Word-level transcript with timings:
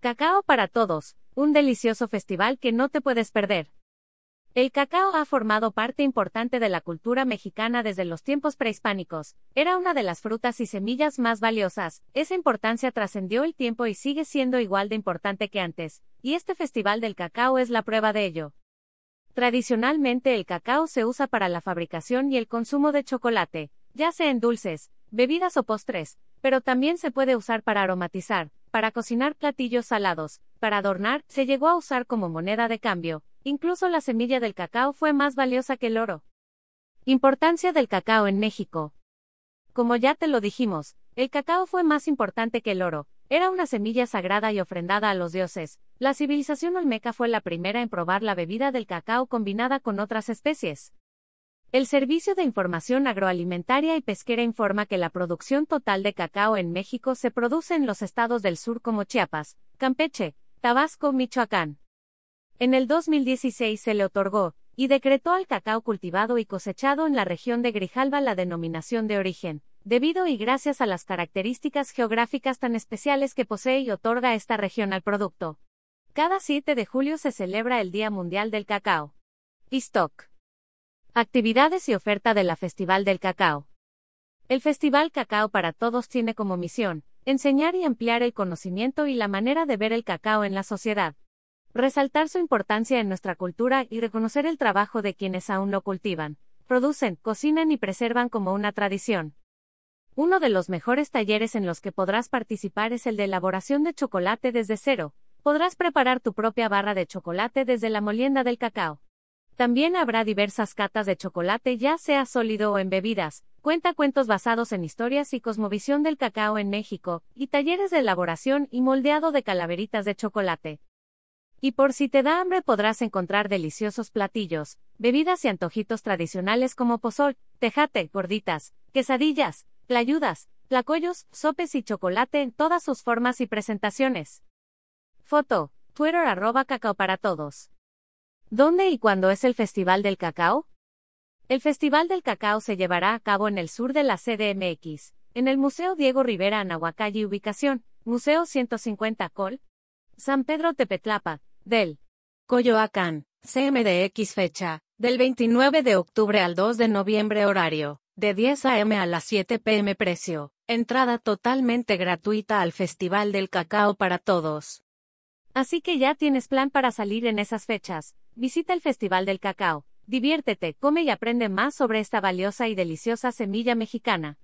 Cacao 0.00 0.44
para 0.44 0.68
Todos, 0.68 1.16
un 1.34 1.52
delicioso 1.52 2.06
festival 2.06 2.60
que 2.60 2.70
no 2.70 2.88
te 2.88 3.00
puedes 3.00 3.32
perder. 3.32 3.72
El 4.54 4.70
cacao 4.70 5.12
ha 5.16 5.24
formado 5.24 5.72
parte 5.72 6.04
importante 6.04 6.60
de 6.60 6.68
la 6.68 6.80
cultura 6.80 7.24
mexicana 7.24 7.82
desde 7.82 8.04
los 8.04 8.22
tiempos 8.22 8.54
prehispánicos. 8.54 9.34
Era 9.56 9.76
una 9.76 9.94
de 9.94 10.04
las 10.04 10.20
frutas 10.20 10.60
y 10.60 10.66
semillas 10.66 11.18
más 11.18 11.40
valiosas. 11.40 12.04
Esa 12.14 12.36
importancia 12.36 12.92
trascendió 12.92 13.42
el 13.42 13.56
tiempo 13.56 13.86
y 13.86 13.94
sigue 13.94 14.24
siendo 14.24 14.60
igual 14.60 14.88
de 14.88 14.94
importante 14.94 15.48
que 15.48 15.58
antes, 15.58 16.00
y 16.22 16.34
este 16.34 16.54
festival 16.54 17.00
del 17.00 17.16
cacao 17.16 17.58
es 17.58 17.68
la 17.68 17.82
prueba 17.82 18.12
de 18.12 18.24
ello. 18.24 18.52
Tradicionalmente 19.34 20.36
el 20.36 20.46
cacao 20.46 20.86
se 20.86 21.04
usa 21.04 21.26
para 21.26 21.48
la 21.48 21.60
fabricación 21.60 22.30
y 22.30 22.36
el 22.36 22.46
consumo 22.46 22.92
de 22.92 23.02
chocolate, 23.02 23.72
ya 23.94 24.12
sea 24.12 24.30
en 24.30 24.38
dulces, 24.38 24.92
bebidas 25.10 25.56
o 25.56 25.64
postres, 25.64 26.18
pero 26.40 26.60
también 26.60 26.98
se 26.98 27.10
puede 27.10 27.34
usar 27.34 27.64
para 27.64 27.82
aromatizar, 27.82 28.52
para 28.68 28.90
cocinar 28.90 29.34
platillos 29.34 29.86
salados, 29.86 30.40
para 30.58 30.78
adornar, 30.78 31.24
se 31.28 31.46
llegó 31.46 31.68
a 31.68 31.76
usar 31.76 32.06
como 32.06 32.28
moneda 32.28 32.68
de 32.68 32.78
cambio, 32.78 33.22
incluso 33.44 33.88
la 33.88 34.00
semilla 34.00 34.40
del 34.40 34.54
cacao 34.54 34.92
fue 34.92 35.12
más 35.12 35.34
valiosa 35.34 35.76
que 35.76 35.88
el 35.88 35.98
oro. 35.98 36.22
Importancia 37.04 37.72
del 37.72 37.88
cacao 37.88 38.26
en 38.26 38.38
México. 38.38 38.92
Como 39.72 39.96
ya 39.96 40.14
te 40.14 40.28
lo 40.28 40.40
dijimos, 40.40 40.96
el 41.16 41.30
cacao 41.30 41.66
fue 41.66 41.82
más 41.82 42.08
importante 42.08 42.62
que 42.62 42.72
el 42.72 42.82
oro, 42.82 43.06
era 43.30 43.50
una 43.50 43.66
semilla 43.66 44.06
sagrada 44.06 44.52
y 44.52 44.60
ofrendada 44.60 45.10
a 45.10 45.14
los 45.14 45.32
dioses. 45.32 45.78
La 45.98 46.14
civilización 46.14 46.76
olmeca 46.76 47.12
fue 47.12 47.28
la 47.28 47.42
primera 47.42 47.82
en 47.82 47.90
probar 47.90 48.22
la 48.22 48.34
bebida 48.34 48.72
del 48.72 48.86
cacao 48.86 49.26
combinada 49.26 49.80
con 49.80 50.00
otras 50.00 50.30
especies. 50.30 50.94
El 51.70 51.86
Servicio 51.86 52.34
de 52.34 52.44
Información 52.44 53.06
Agroalimentaria 53.06 53.94
y 53.94 54.00
Pesquera 54.00 54.42
informa 54.42 54.86
que 54.86 54.96
la 54.96 55.10
producción 55.10 55.66
total 55.66 56.02
de 56.02 56.14
cacao 56.14 56.56
en 56.56 56.72
México 56.72 57.14
se 57.14 57.30
produce 57.30 57.74
en 57.74 57.84
los 57.84 58.00
estados 58.00 58.40
del 58.40 58.56
sur 58.56 58.80
como 58.80 59.04
Chiapas, 59.04 59.58
Campeche, 59.76 60.34
Tabasco, 60.62 61.12
Michoacán. 61.12 61.78
En 62.58 62.72
el 62.72 62.86
2016 62.86 63.82
se 63.82 63.92
le 63.92 64.06
otorgó, 64.06 64.54
y 64.76 64.86
decretó 64.86 65.32
al 65.32 65.46
cacao 65.46 65.82
cultivado 65.82 66.38
y 66.38 66.46
cosechado 66.46 67.06
en 67.06 67.14
la 67.14 67.26
región 67.26 67.60
de 67.60 67.72
Grijalba 67.72 68.22
la 68.22 68.34
denominación 68.34 69.06
de 69.06 69.18
origen, 69.18 69.60
debido 69.84 70.26
y 70.26 70.38
gracias 70.38 70.80
a 70.80 70.86
las 70.86 71.04
características 71.04 71.90
geográficas 71.90 72.58
tan 72.58 72.76
especiales 72.76 73.34
que 73.34 73.44
posee 73.44 73.80
y 73.80 73.90
otorga 73.90 74.34
esta 74.34 74.56
región 74.56 74.94
al 74.94 75.02
producto. 75.02 75.58
Cada 76.14 76.40
7 76.40 76.74
de 76.74 76.86
julio 76.86 77.18
se 77.18 77.30
celebra 77.30 77.82
el 77.82 77.90
Día 77.90 78.08
Mundial 78.08 78.50
del 78.50 78.64
Cacao. 78.64 79.12
Actividades 81.14 81.88
y 81.88 81.94
oferta 81.94 82.32
de 82.32 82.44
la 82.44 82.54
Festival 82.54 83.04
del 83.04 83.18
Cacao. 83.18 83.66
El 84.48 84.60
Festival 84.60 85.10
Cacao 85.10 85.48
para 85.48 85.72
Todos 85.72 86.08
tiene 86.08 86.34
como 86.34 86.56
misión, 86.56 87.02
enseñar 87.24 87.74
y 87.74 87.84
ampliar 87.84 88.22
el 88.22 88.32
conocimiento 88.32 89.06
y 89.06 89.14
la 89.14 89.26
manera 89.26 89.66
de 89.66 89.76
ver 89.76 89.92
el 89.92 90.04
cacao 90.04 90.44
en 90.44 90.54
la 90.54 90.62
sociedad. 90.62 91.16
Resaltar 91.74 92.28
su 92.28 92.38
importancia 92.38 93.00
en 93.00 93.08
nuestra 93.08 93.34
cultura 93.34 93.86
y 93.90 94.00
reconocer 94.00 94.46
el 94.46 94.58
trabajo 94.58 95.02
de 95.02 95.14
quienes 95.14 95.50
aún 95.50 95.70
lo 95.70 95.82
cultivan, 95.82 96.36
producen, 96.66 97.16
cocinan 97.16 97.72
y 97.72 97.78
preservan 97.78 98.28
como 98.28 98.52
una 98.52 98.72
tradición. 98.72 99.34
Uno 100.14 100.38
de 100.40 100.50
los 100.50 100.68
mejores 100.68 101.10
talleres 101.10 101.54
en 101.56 101.66
los 101.66 101.80
que 101.80 101.90
podrás 101.90 102.28
participar 102.28 102.92
es 102.92 103.06
el 103.06 103.16
de 103.16 103.24
elaboración 103.24 103.82
de 103.82 103.94
chocolate 103.94 104.52
desde 104.52 104.76
cero. 104.76 105.14
Podrás 105.42 105.74
preparar 105.74 106.20
tu 106.20 106.32
propia 106.32 106.68
barra 106.68 106.94
de 106.94 107.06
chocolate 107.06 107.64
desde 107.64 107.90
la 107.90 108.00
molienda 108.00 108.44
del 108.44 108.58
cacao. 108.58 109.00
También 109.58 109.96
habrá 109.96 110.22
diversas 110.22 110.72
catas 110.72 111.04
de 111.04 111.16
chocolate 111.16 111.78
ya 111.78 111.98
sea 111.98 112.26
sólido 112.26 112.70
o 112.70 112.78
en 112.78 112.90
bebidas, 112.90 113.42
cuenta 113.60 113.92
cuentos 113.92 114.28
basados 114.28 114.70
en 114.70 114.84
historias 114.84 115.34
y 115.34 115.40
cosmovisión 115.40 116.04
del 116.04 116.16
cacao 116.16 116.58
en 116.58 116.70
México, 116.70 117.24
y 117.34 117.48
talleres 117.48 117.90
de 117.90 117.98
elaboración 117.98 118.68
y 118.70 118.82
moldeado 118.82 119.32
de 119.32 119.42
calaveritas 119.42 120.04
de 120.04 120.14
chocolate. 120.14 120.78
Y 121.60 121.72
por 121.72 121.92
si 121.92 122.08
te 122.08 122.22
da 122.22 122.40
hambre 122.40 122.62
podrás 122.62 123.02
encontrar 123.02 123.48
deliciosos 123.48 124.12
platillos, 124.12 124.78
bebidas 124.96 125.44
y 125.44 125.48
antojitos 125.48 126.04
tradicionales 126.04 126.76
como 126.76 126.98
pozol, 126.98 127.36
tejate, 127.58 128.10
gorditas, 128.12 128.74
quesadillas, 128.92 129.66
tlayudas, 129.88 130.48
tlacoyos, 130.68 131.26
sopes 131.32 131.74
y 131.74 131.82
chocolate 131.82 132.42
en 132.42 132.52
todas 132.52 132.84
sus 132.84 133.02
formas 133.02 133.40
y 133.40 133.48
presentaciones. 133.48 134.44
Foto, 135.24 135.72
Twitter 135.94 136.26
arroba 136.26 136.64
cacao 136.64 136.94
para 136.94 137.16
todos. 137.16 137.72
¿Dónde 138.50 138.88
y 138.88 138.98
cuándo 138.98 139.28
es 139.30 139.44
el 139.44 139.54
Festival 139.54 140.02
del 140.02 140.16
Cacao? 140.16 140.66
El 141.50 141.60
Festival 141.60 142.08
del 142.08 142.22
Cacao 142.22 142.62
se 142.62 142.78
llevará 142.78 143.12
a 143.12 143.20
cabo 143.20 143.46
en 143.46 143.58
el 143.58 143.68
sur 143.68 143.92
de 143.92 144.04
la 144.04 144.16
CDMX, 144.16 145.12
en 145.34 145.48
el 145.48 145.58
Museo 145.58 145.96
Diego 145.96 146.22
Rivera 146.22 146.60
Anahuacalli 146.60 147.26
ubicación, 147.26 147.84
Museo 148.04 148.46
150 148.46 149.28
Col, 149.28 149.60
San 150.16 150.44
Pedro 150.44 150.72
Tepetlapa, 150.72 151.42
del 151.66 151.98
Coyoacán, 152.46 153.26
CMDX 153.42 154.32
fecha, 154.32 154.80
del 154.96 155.18
29 155.18 155.82
de 155.82 155.96
octubre 155.96 156.40
al 156.40 156.54
2 156.54 156.78
de 156.78 156.88
noviembre 156.88 157.44
horario, 157.44 158.00
de 158.16 158.32
10 158.32 158.64
a.m. 158.64 158.96
a 158.96 159.04
las 159.04 159.24
7 159.24 159.58
p.m. 159.58 159.94
precio, 159.94 160.52
entrada 160.66 161.18
totalmente 161.18 161.98
gratuita 161.98 162.62
al 162.62 162.72
Festival 162.72 163.30
del 163.30 163.50
Cacao 163.50 163.94
para 163.94 164.18
todos. 164.18 164.82
Así 165.52 165.82
que 165.82 165.98
ya 165.98 166.14
tienes 166.14 166.48
plan 166.48 166.70
para 166.70 166.92
salir 166.92 167.26
en 167.26 167.38
esas 167.38 167.66
fechas, 167.66 168.14
Visita 168.40 168.72
el 168.72 168.80
Festival 168.80 169.26
del 169.26 169.40
Cacao, 169.40 169.84
diviértete, 170.06 170.74
come 170.74 171.02
y 171.02 171.10
aprende 171.10 171.48
más 171.48 171.74
sobre 171.74 171.98
esta 171.98 172.20
valiosa 172.20 172.68
y 172.68 172.76
deliciosa 172.76 173.32
semilla 173.32 173.74
mexicana. 173.74 174.38